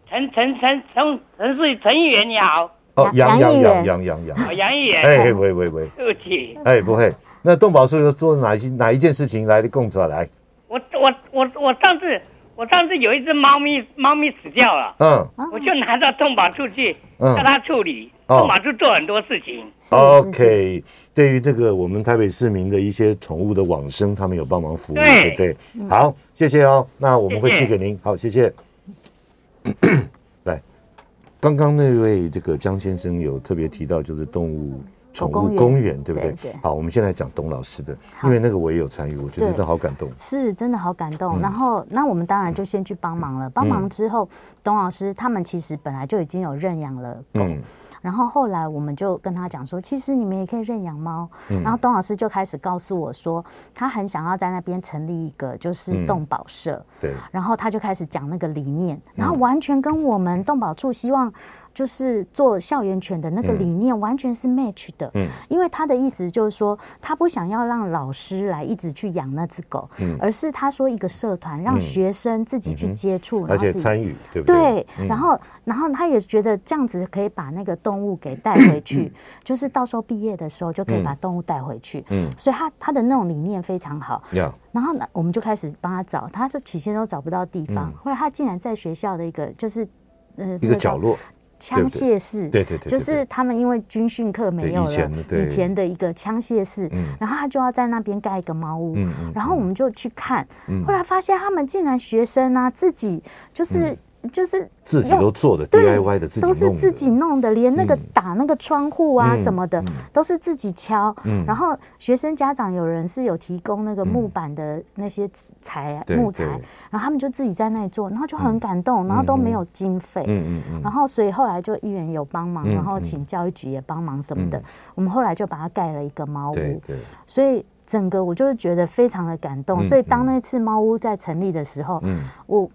[0.07, 10.29] 陈陈陈陈陈是陈议员你好，哦杨杨杨杨杨杨，哦杨议员，哎喂喂喂，对不起，哎不会，那动保处又做哪一哪一件事情来的供出来？
[10.67, 12.21] 我我我我上次。
[12.55, 19.69] 我上次有一只猫咪，猫咪死掉了，嗯，我就拿到动保处去叫它处理，动保处做很多事情。
[19.89, 25.57] OK，对于这个我们台北市民的一些宠物的往生，他们有帮忙服务，对不对？
[25.89, 26.87] 好，谢谢哦。
[26.97, 27.99] 那我们会寄给您。
[28.01, 28.51] 好，谢谢。
[30.45, 30.61] 来，
[31.39, 34.81] 刚刚那位这个江先生有特别提到，就是动物。
[35.15, 36.31] 宠物公园对不对？
[36.33, 41.39] 对，好，我们现在讲董老师的，因为那个我也有参与，我觉得真的好感动，是真的好感动。
[41.39, 43.49] 然后，那我们当然就先去帮忙了。
[43.49, 44.27] 帮忙之后，
[44.61, 47.47] 董老师他们其实本来就已经有认养了狗。
[48.01, 51.27] 然后后来我们就跟他讲说，其实你们也可以认养猫。
[51.49, 56.73] 嗯、然后董老师就开始告诉我说，他很想要在那边成立一个就是动保社。
[56.73, 57.13] 嗯、对。
[57.31, 61.33] 然后他就开始讲那个理念，然后完全跟我们动保处希望
[61.75, 65.11] 就是做校园犬的那个理念完全是 match 的。
[65.15, 65.27] 嗯。
[65.49, 74.55] 因为他的意思就是说，他不想要让老师来一直去养那只狗，嗯、而是他说一个社团让学生自己去接触，而且参与，对不对？
[74.55, 74.87] 对。
[74.99, 79.09] 嗯、然后，然后他也觉得这样子可以把那个动动物给带回去，
[79.41, 82.03] 就是到时候毕业的时候就可以把动物带回去。
[82.09, 84.21] 嗯，所以他他的那种理念非常好。
[84.73, 89.87] 然后呢，我们就开始帮他找，他就起先都找不到地方，后来他竟然在学校的一个就是
[90.35, 91.17] 呃一个角落
[91.65, 92.47] 枪械室。
[92.49, 98.95] 对对对，就是他们因为军训课没有了，以前的一个枪械室，然后他就要在那边盖一个猫屋。
[99.33, 100.47] 然后我们就去看，
[100.85, 103.21] 后来发现他们竟然学生啊自己
[103.53, 103.97] 就是。
[104.31, 111.15] 就是自己都做的 DIY 的，自己都是自己弄的，连那个打那个窗户啊什么的都是自己敲。
[111.45, 115.29] 然后学生家长有人是有提供那个木板的那些
[115.61, 120.23] 材木材，然后他们就自己在那里做，然后就很感动，然后都没有经费。
[120.27, 124.61] 嗯嗯，然后所以后来就议员有帮忙，然后请教育局也帮忙什么的，
[124.93, 126.81] 我们后来就把它盖了一个猫屋。
[127.25, 129.83] 所以整个我就是觉得非常的感动。
[129.83, 132.01] 所以当那次猫屋在成立的时候，
[132.45, 132.69] 我。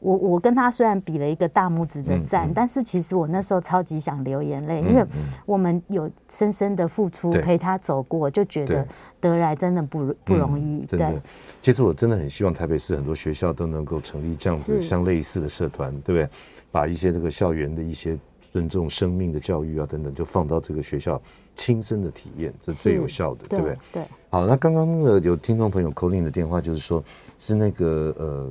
[0.00, 5.04] 我我跟他虽然比了一个大拇指的赞，但是其实我那时候超级想流眼泪，因为
[5.44, 8.86] 我们有深深的付出陪他走过，就觉得
[9.20, 10.86] 得来真的不不容易。
[10.86, 11.20] 对，
[11.60, 16.28] 其实我真的很希望台北市很多学校都能够成立这样子像类似的社团，对不对？
[16.72, 21.20] 把一些这个校园的一些尊重生命的教育啊等等，就放到这个学校
[21.54, 23.78] 亲身的体验，这最有效的，对不对？
[23.92, 24.02] 对。
[24.30, 27.04] 好，那刚刚的有听众朋友 call in 的电话，就是说
[27.38, 28.50] 是那个呃。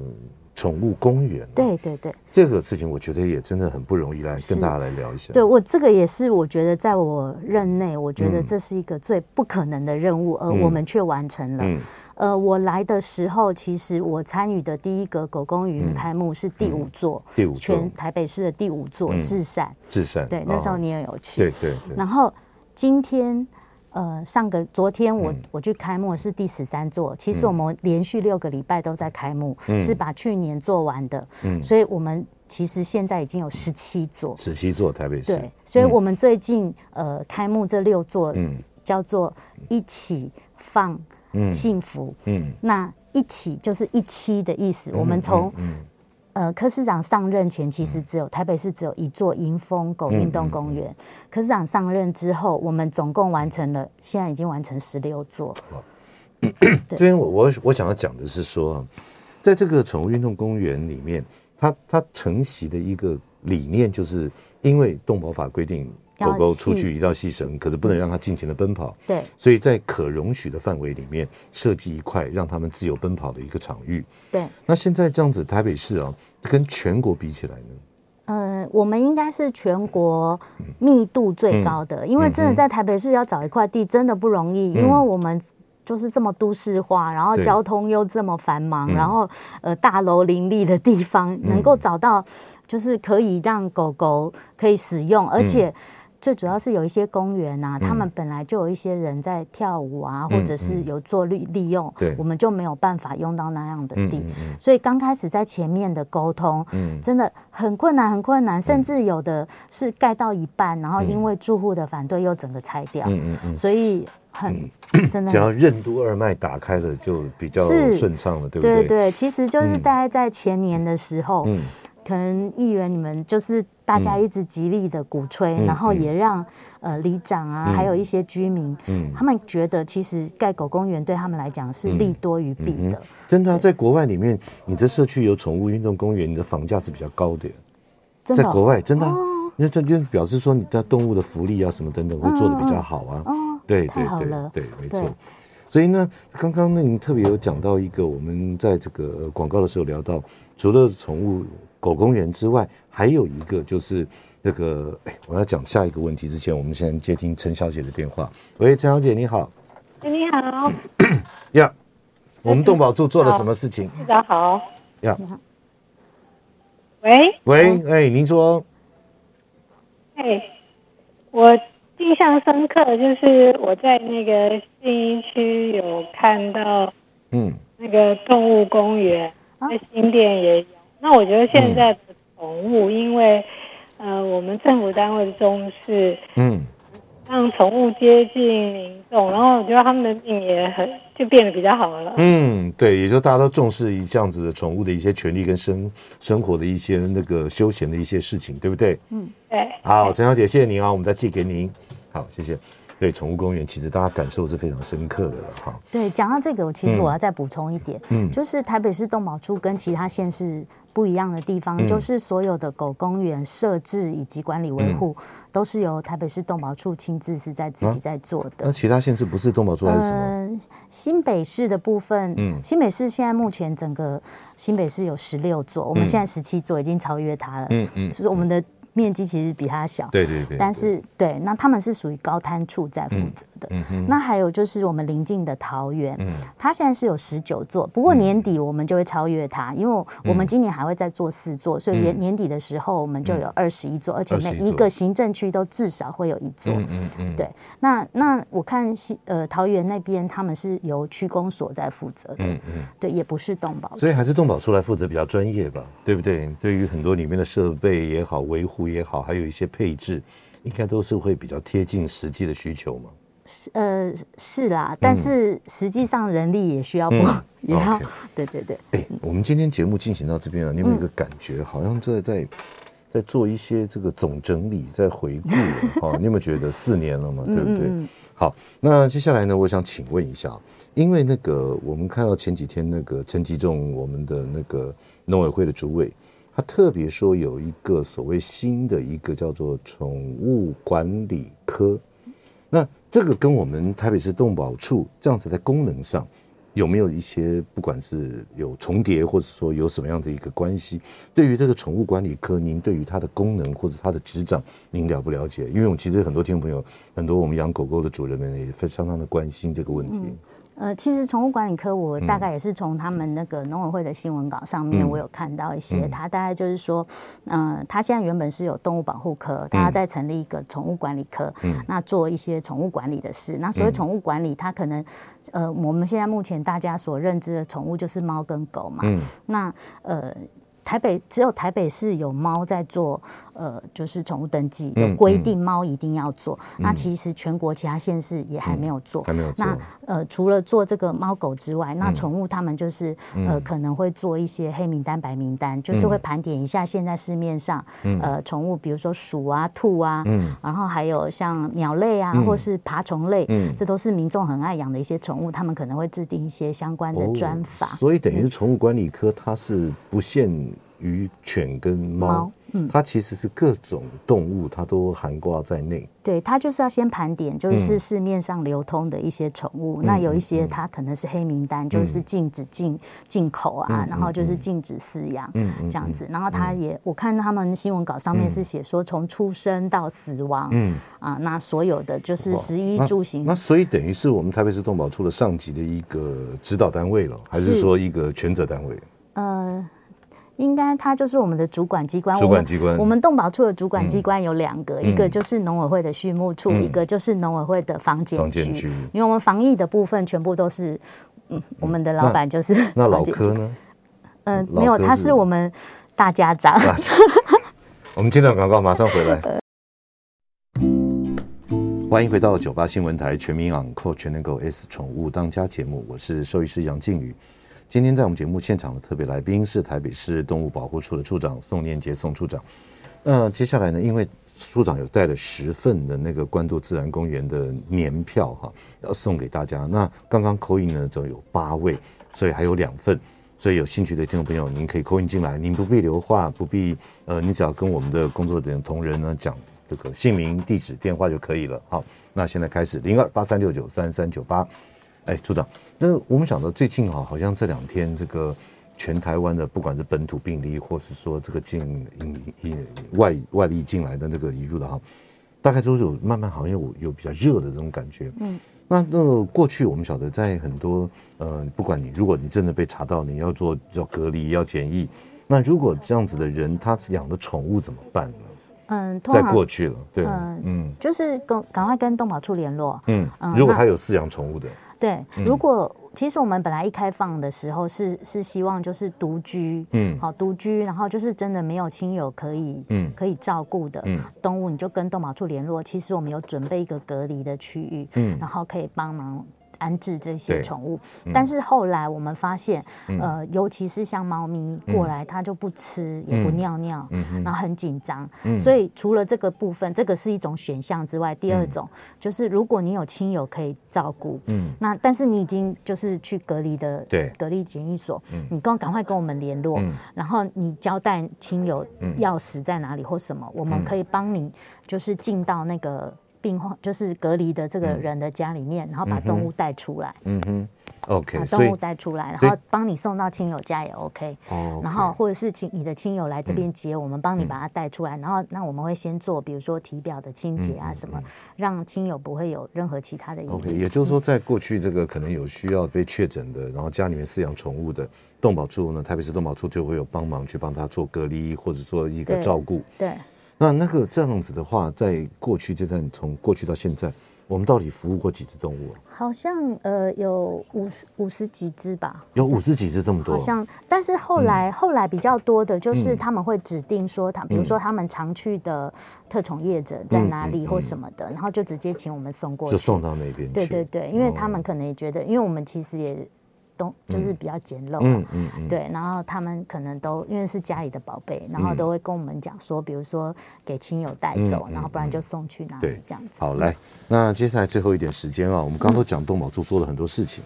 [0.60, 5.32] 宠物公园，对对对，这个事情我觉得也真的很不容易，来跟大家来聊一下。
[5.32, 11.82] 对，我这个也是，我觉得在我任内，我觉得这是一个最不可能的任务，而我们却完成了。
[12.15, 21.95] 呃，我来的时候，其实我参与的第一个狗公园开幕是第五座，第五座，全台北市的第五座至善，至善，对，那时候你也有去，对对对。
[21.95, 22.34] 然后
[22.76, 23.48] 今天。
[23.91, 31.28] 呃，上个昨天我我去开幕是第十三座，其实我们连续六个礼拜都在开幕，是把去年做完的，
[31.63, 38.34] 所以我们其实现在已经有十七座，十七座台北市，对，所以我们最近呃开幕这六座
[38.84, 39.34] 叫做
[39.67, 40.99] 一起放
[41.54, 45.52] 幸福，嗯，那一起就是一期的意思，我们从。
[46.39, 50.95] 呃，柯市长上任前，其实只有台北市只有一座迎风狗运动公园。
[51.30, 55.54] 柯市长上任之后，我们总共完成了，现在已经完成十六座。
[56.88, 58.88] 这边我我我想要讲的是说，
[59.41, 61.21] 在这个宠物运动公园里面，
[61.58, 65.91] 它它承袭的一个理念就是因为动保法规定。
[66.22, 68.93] 狗狗出去一定要系绳，可是不能让它尽情的奔跑。
[69.08, 74.04] 对，所以在可容许的范围里面设计一块让它们自由奔跑的一个场域。
[74.30, 77.63] 对，那现在这样子，台北市啊，跟全国比起来呢？
[78.26, 80.38] 呃，我们应该是全国
[80.78, 85.41] 密度最高的，嗯、因为真的在台北市要找一块地真的不容易，嗯、因为我们
[85.86, 89.26] 就是这么都市化，然后交通又这么繁忙，然后
[89.62, 92.24] 呃大楼林立的地方，嗯、能够找到
[92.69, 95.73] 就是可以让狗狗可以使用，而且。
[96.21, 104.21] 最主要是有一些公园啊，他们本来就有一些人在跳舞啊，或者是有做利利用，对，我们就没有办法用到那样的地，
[104.60, 106.65] 所以刚开始在前面的沟通，
[107.01, 113.08] 真的很困难，很困难，甚至有的是盖到一半，然后因为住户的反对又整个拆掉，
[113.55, 114.69] 所以很
[115.10, 118.75] 真的，只要任督二脉打开了，就比较顺畅了，对不对？
[118.79, 118.88] 对？
[118.88, 121.47] 对，其实就是大概在前年的时候。
[122.10, 126.43] 可能议员你们就是大家一直极力的鼓吹，嗯、然后也让
[126.80, 132.98] 呃里长啊，嗯、还有一些居民，嗯，他们觉得其实盖狗公园对他们来讲是利多于弊的。
[132.98, 137.48] 嗯嗯、真的、啊，在国外里面，你的社区有宠物运动公园，你的房价是比较高的。
[138.26, 139.15] 的在国外，真的、啊，
[139.58, 143.24] 因为这就表示说你的动物的福利啊什么等等会做的比较好啊。
[143.67, 145.08] 对对对对，没错。
[145.69, 150.19] 所以呢，刚刚呢，你特别有讲到一个，我们在这个广告的时候聊到，
[150.58, 151.45] 除了宠物。
[151.79, 154.05] 狗公园之外，还有一个就是
[154.41, 158.29] 那个，哎，我要讲下一个问题之前，我们先接听陈小姐的电话。
[158.57, 159.49] 喂，陈小姐你好。
[160.03, 160.71] 你好。
[161.53, 161.73] 呀，
[162.41, 163.89] 我们动保处做了什么事情？
[164.07, 164.61] 大家好。
[165.01, 165.17] 呀。
[167.01, 167.33] 喂。
[167.45, 168.63] 喂，哎，您说。
[170.15, 170.43] 哎，
[171.31, 171.57] 我
[171.97, 176.93] 印象深刻，就是我在那个信义区有看到，
[177.31, 180.65] 嗯，那个动物公园在新店也有。
[180.99, 181.99] 那我觉得现在的
[182.38, 183.43] 宠物，因为，
[183.97, 186.62] 呃，我们政府单位重视，嗯，
[187.29, 192.13] 让宠物接近民众，然后我觉得他们的命也很就变得比较好了。
[192.17, 198.97] 嗯，对，也就大家都重视一这样子的宠物的一些权利跟生生活的一些那个休闲的一些事情，对不对？
[199.09, 199.67] 嗯，对。
[199.83, 201.69] 好，陈小姐，谢谢您啊，我们再寄给您。
[202.12, 202.57] 好，谢谢。
[202.99, 205.73] 对，宠物公园其实大家感受是非常深刻的了哈。
[205.89, 218.65] 对，讲到这个，其实我要再补充一点，嗯，就是台北市动保处跟其他县市不一样的地方，嗯、就是所有的狗公园设置以及管理维护，嗯、都是由台北市动保处亲自是在自己在做的。
[218.65, 220.17] 啊、那其他县市不是动保处还是什么？
[220.17, 220.59] 呃，
[220.89, 224.21] 新北市的部分，嗯，新北市现在目前整个
[224.57, 228.62] 新北市有十六座，我们现在十七座已经超越它了，嗯嗯，就是我们的。
[228.99, 233.67] 面积其实比它小，对对对，但是对，那他们是属于高滩处在负责的。
[233.71, 234.05] 嗯嗯。
[234.09, 246.73] 那还有就是我们邻近的桃园，嗯，它现在是有十九座，不过年底我们就会超越它，因为我们今年还会再做四座，所以年年底的时候我们就有二十一座，而且每一个行政区都至少会有一座。
[246.73, 247.35] 嗯嗯嗯。
[247.38, 256.53] 对，那那我看西呃桃园那边他们是由区公所在负责的，嗯嗯，对，也不是动保，所以还是动保出来负责比较专业吧，对不对？
[256.59, 258.88] 对于很多里面的设备也好，维护。
[258.89, 260.21] 也好，还有一些配置，
[260.63, 263.10] 应该都是会比较贴近实际的需求嘛。
[263.45, 268.75] 是呃是啦，但是实际上人力也需要不、嗯、 也要 okay 对对对。
[268.91, 272.47] 哎、欸，我们今天节目进行到这边啊，你有没有一个感觉，嗯、好像在在
[273.12, 275.49] 在做一些这个总整理，在回顾
[276.06, 276.15] 啊？
[276.21, 277.43] 你有没有觉得四年了嘛？
[277.43, 277.89] 对不对？
[278.36, 280.56] 好，那接下来呢，我想请问一下，
[280.93, 284.93] 因为那个我们看到前几天那个陈吉仲，我们的那个
[285.25, 286.12] 农委会的主委。
[286.60, 291.98] 他特别说有一个所谓新的一个叫做宠物管理科，
[292.69, 296.28] 那这个跟我们台北市动保处这样子在功能上
[296.74, 301.00] 有没有一些不管是有重叠，或者说有什么样的一个关系？
[301.34, 305.65] 对于这个宠物管理科，您对于它的功能或者它的执掌，您了不了解？
[305.69, 306.84] 因为我们其实很多听众朋友，
[307.15, 310.19] 很多我们养狗狗的主人们也非常常的关心这个问题。
[310.79, 316.07] 呃，其实宠物管理科，我大概也是从他们那个农委会的新闻稿上面，我有看到一些。
[316.07, 317.05] 他大概就是说，
[317.47, 321.53] 呃，他现在原本是有动物保护科，他在成立一个宠物管理科，
[321.85, 323.57] 那做一些宠物管理的事。
[323.59, 325.03] 那所谓宠物管理，他可能，
[325.51, 329.03] 呃，我们现在目前大家所认知的宠物就是猫跟狗嘛。
[329.47, 330.33] 那呃，
[330.85, 333.21] 台北只有台北市有猫在做。
[333.60, 336.58] 呃，就是宠物登记有规定，猫一定要做。
[336.78, 339.22] 那其实全国其他县市也还没有做。
[339.24, 339.65] 还没有做。
[339.65, 347.84] 那呃，除了做这个猫狗之外，那宠物他们就是呃可能会做一些黑名单、白名单，就是会盘点一下现在市面上
[348.22, 350.24] 呃宠物，比如说鼠啊、兔啊，
[350.62, 353.45] 然后还有像鸟类啊，或是爬虫类，
[353.76, 357.88] 这都是民众很爱养的一些宠物，他们可能会制定一些相关的专法。
[357.88, 360.49] 所以等于是宠物管理科，它是不限
[360.99, 362.49] 于犬跟猫。
[362.74, 366.07] 嗯，它其实是各种动物，它都含挂在内。
[366.22, 370.01] 对，它就是要先盘点，就是市面上流通的一些宠物。
[370.01, 376.28] 嗯、那有一些它可能是黑名单，嗯、就是禁止进进口啊，嗯、然后就是禁止饲养，嗯，这样子。
[376.30, 383.43] 然后它也，嗯、我看他们新闻稿上面是写说，从出生到死亡，嗯啊，那所有的就是食衣住行。
[383.45, 388.99] 那所以等于是我们台北市动保处的上级的一个指导单位了，还是说一个权责单位？
[389.34, 389.89] 呃。
[390.60, 392.38] 应该它就是我们的主管机关。
[392.38, 398.89] 主管机关，我们动保处的主管机关有两个，一个就是农委会的畜牧处，一个就是农委会的房检区。
[399.14, 400.99] 因为我们防疫的部分全部都是，
[401.47, 402.76] 嗯，我们的老板就是。
[402.93, 403.76] 那老柯呢？
[404.43, 405.72] 嗯，没有，他是我们
[406.14, 406.78] 大家长。
[408.14, 409.41] 我们接着广告，马上回来。
[412.12, 417.34] 欢迎回到九八新闻台全民昂扣全能狗 S 宠物当家节目，我是兽医师杨靖宇。
[417.89, 422.63] 今天在我们节目现场的特别来宾是台北市动物保护处的处长宋念杰宋处长。
[423.23, 428.71] 那接下来呢，因为处长有带了十份的那个关渡自然公园的年票哈，
[429.01, 429.87] 要送给大家。
[429.87, 431.97] 那刚刚扣印呢，就有八位，
[432.31, 433.19] 所以还有两份。
[433.57, 439.57] 所以有兴趣的听众朋友，您可以扣印进来，您不必留话，不必呃，你只要跟我们的工作人员同仁呢讲
[439.89, 441.81] 这个姓名、地址、电话就可以了。
[441.89, 444.63] 好，那现在开始零二八三六九三三九八。
[445.26, 445.67] 哎，组长，
[445.97, 448.55] 那我们想到最近哈，好像这两天这个
[448.97, 454.99] 全台湾的不管是本土病例，或是说这个进引引外外力进来的那个移入的哈，
[455.61, 458.32] 大概都有慢慢好像有有比较热的这种感觉。
[458.39, 461.07] 嗯，那那个过去我们晓得在很多
[461.38, 465.07] 呃，不管你如果你真的被查到，你要做要隔离要检疫，
[465.45, 468.38] 那如果这样子的人他养的宠物怎么办呢？
[468.88, 472.99] 嗯，在过去了，对，嗯，嗯就是跟赶快跟动保处联络。
[473.05, 474.67] 嗯，如果他有饲养宠物的。
[475.00, 484.04] 对，如果其实我们本来一开放的时候是是希望就是独居，嗯，好独居，然后就是真的没有亲友可以，嗯，可以照顾的
[484.41, 485.82] 动物，你就跟动保处联络。
[485.82, 489.45] 其实我们有准备一个隔离的区域，嗯，然后可以帮忙。
[489.80, 498.30] 安置这些宠物，嗯、但是后来我们发现，嗯、呃，尤其是像猫咪过来，它就不吃，嗯、也不尿尿，嗯、然后很紧张。
[498.43, 507.05] 嗯、所以除了这个部分，这个是一种选项之外，第二种、嗯、就是如果你有亲友可以照顾，嗯，那但是你已经就是去隔离的
[507.38, 511.86] 隔离检疫所，嗯、你跟赶快跟我们联络，嗯、然后你交代亲友
[512.17, 514.51] 钥匙在哪里或什么，嗯、我们可以帮你
[514.86, 516.13] 就是进到那个。
[516.41, 520.13] 病患就是隔离的这个人的家里面，嗯、然后把动物带出来。
[520.23, 520.67] 嗯哼
[521.07, 524.37] ，OK，把动物带出来，然后帮你送到亲友家也 OK。
[524.49, 528.17] 哦，然后或者是请你的亲友来这边接，嗯、我们帮你把它带出来。
[528.17, 531.21] 然后那我们会先做，比如说体表的清洁啊什么，
[531.55, 533.51] 让亲友不会有任何其他的疑虑。
[533.51, 538.07] OK，也就是说，在过去这个可能有需要被确诊的，然后家里面饲养宠物的
[538.39, 542.81] 动保处呢，台北市动保处就会有帮忙去帮他做隔离或者做一个照顾。
[542.97, 543.09] 对。
[543.09, 543.17] 对
[543.62, 547.12] 那那个这样子的话，在过去这段从过去到现在，
[547.45, 548.95] 我们到底服务过几只动物啊？
[549.10, 552.26] 好像呃有五十五十几只吧。
[552.36, 553.38] 有五十几只这么多？
[553.38, 558.93] 好像，但是后来、嗯、后来比较多的就是他们会指定说他，嗯、比如说他们常去的
[559.28, 563.51] 特宠业者在哪里或什么的，然后就直接请我们送过去，就送到那边。
[563.51, 566.26] 对对对，因为他们可能也觉得，因为我们其实也。
[566.80, 576.32] 都就是比较简陋，嗯嗯嗯，对，然后他们可能都因为是家里的宝贝，然后都会跟我们讲说，比如说给亲友带走，然后不然就送去哪里这样子。
[576.38, 576.73] 好，来，
[577.09, 580.41] 那接下来最后一点时间啊，我们刚刚都讲动保处做了很多事情，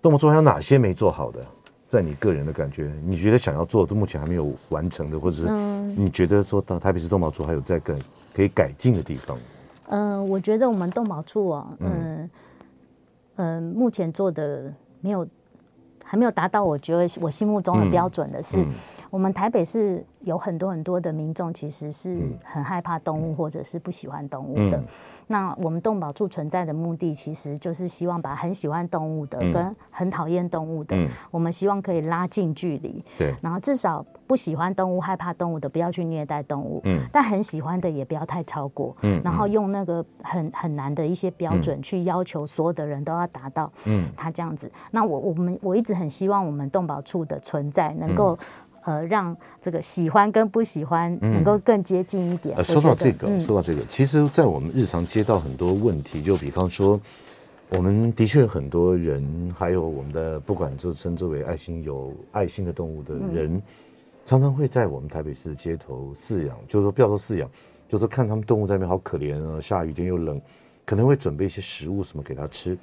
[0.00, 1.44] 动保处还有哪些没做好的？
[1.88, 5.50] 在你个人的感觉，你觉得想要做的，目前还没有完成的，或者是
[5.96, 7.98] 你觉得说到台北市动保处还有在更
[8.32, 9.36] 可以改进的地方？
[9.88, 12.30] 嗯，我觉得我们动保处啊，嗯
[13.34, 15.26] 嗯，目前做的没有。
[16.10, 18.66] 还没有达到我觉得我心目中的标准的是，
[19.10, 24.80] 我们台北是有很多很多的民众其实是很害怕动物或者是不喜欢动物的。
[25.26, 30.96] 那我们动保处存在的目的，其实就是希望把很喜欢动物的跟很讨厌动物的，
[31.30, 33.04] 我们希望可以拉近距离。
[33.18, 36.80] 对，然后至少不喜欢动物、害怕动物的不要去虐待动物。
[36.84, 38.96] 嗯，但很喜欢的也不要太超过。
[39.02, 43.72] 嗯，然后用那个很很难的一些标准去要求所有的人都要达到。
[43.86, 48.38] 嗯，他这样子，那我我们我一直很希望我们动保处的存在能够。
[48.84, 52.56] 呃，让这个喜欢跟不喜欢能够更接近一点。
[52.56, 57.00] 呃，说到这个，嗯、说到这个，其实，在我们日常接到很多问题，就比方说，
[57.70, 63.62] 我们的确很多人，还有我们的不管就称之为爱心有爱心的动物的人，嗯、
[64.24, 67.48] 常常会在我们台北市的街头饲养，就是说不要说饲养，
[67.88, 70.40] 就是说看他们动物在那边好可怜啊，下雨天又冷，
[70.86, 72.76] 可能会准备一些食物什么给他吃。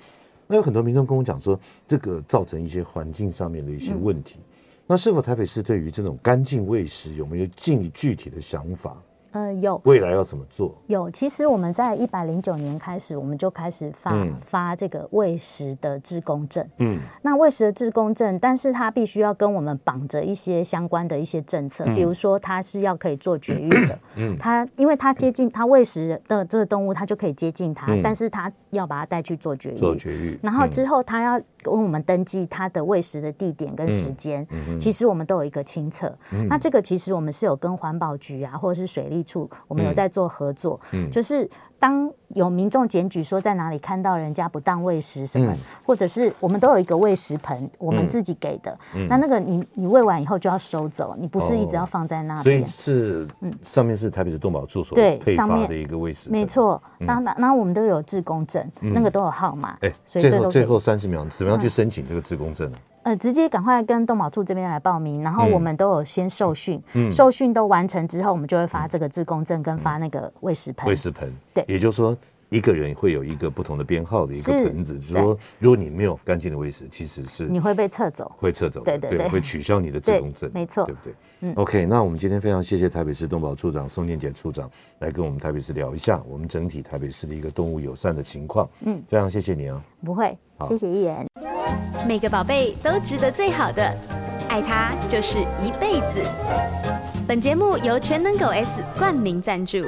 [0.45, 4.35] 那有很多民众跟我讲说，这个造成一些环境上面的一些问题。
[4.39, 4.43] 嗯
[4.87, 8.95] 那是否台北市对于这种干净喂食有没有进具体的想法？
[9.31, 10.73] 呃，有未来要怎么做？
[10.87, 16.65] 有，其实我们在一百零九年开始，我们就开始发、嗯、发这个喂食的志工证。
[16.77, 23.99] 嗯，那喂食的志工证，但是它必须要跟我们绑着一些相关的一些政策，嗯、比如说它是要可以做绝育的。
[24.15, 29.75] 嗯， 它因为它接近它喂食的这个动物，它就可以接近它，嗯、但是它要把它带去做绝育。
[29.75, 31.39] 做绝育，然后之后它要
[31.75, 34.47] 跟我们登记它的喂食的地点跟时间。
[34.79, 36.11] 其实我们都有一个清册。
[36.31, 39.23] 嗯、那这个其实我们是有跟环保局啊，或者是水利。
[39.27, 41.49] 处我们有在做合作，嗯，就是
[41.79, 62.77] 当有民众检举说在哪里看到人家不当喂食什么，嗯、或者是我们都有一个喂食盆，我们自己给的，嗯、那那个你你喂完以后就要收走，你不是一直要放在那里，哦，所以是嗯，上面是台北市动保处所对配发的一个喂食，没错，当然，那我们都有志工证，嗯、那个都有号码，哎、欸，最后最后三十秒，怎么样去申请这个志工证呢？
[63.07, 70.89] 呃，直接赶快跟动保处这边来报名，然后我们都有先受训，嗯、受训都完成之后，我们就会发这个自工证跟发那个喂食盆。
[70.89, 72.13] 喂食盆，对，也就是说
[72.49, 81.13] 一个人会有一个不同的编号的一个盆子，就是说如果你没有干净的喂食，其实是你会被撤走，会撤走，对对对，会取消你的自工证，没错，对不对？
[81.41, 84.69] 嗯，OK，那我们今天非常谢谢台北市动保处长宋念杰处长
[84.99, 88.67] 来跟我们台北市聊一下我们整体台北市的一个动物友善的情况。
[88.85, 91.27] 嗯，非常谢谢你啊，不会，好，谢谢议员。
[92.07, 93.95] 每个宝贝都值得最好的，
[94.47, 96.23] 爱他就是一辈子。
[97.27, 99.79] 本节目由全能狗 S 冠名赞助。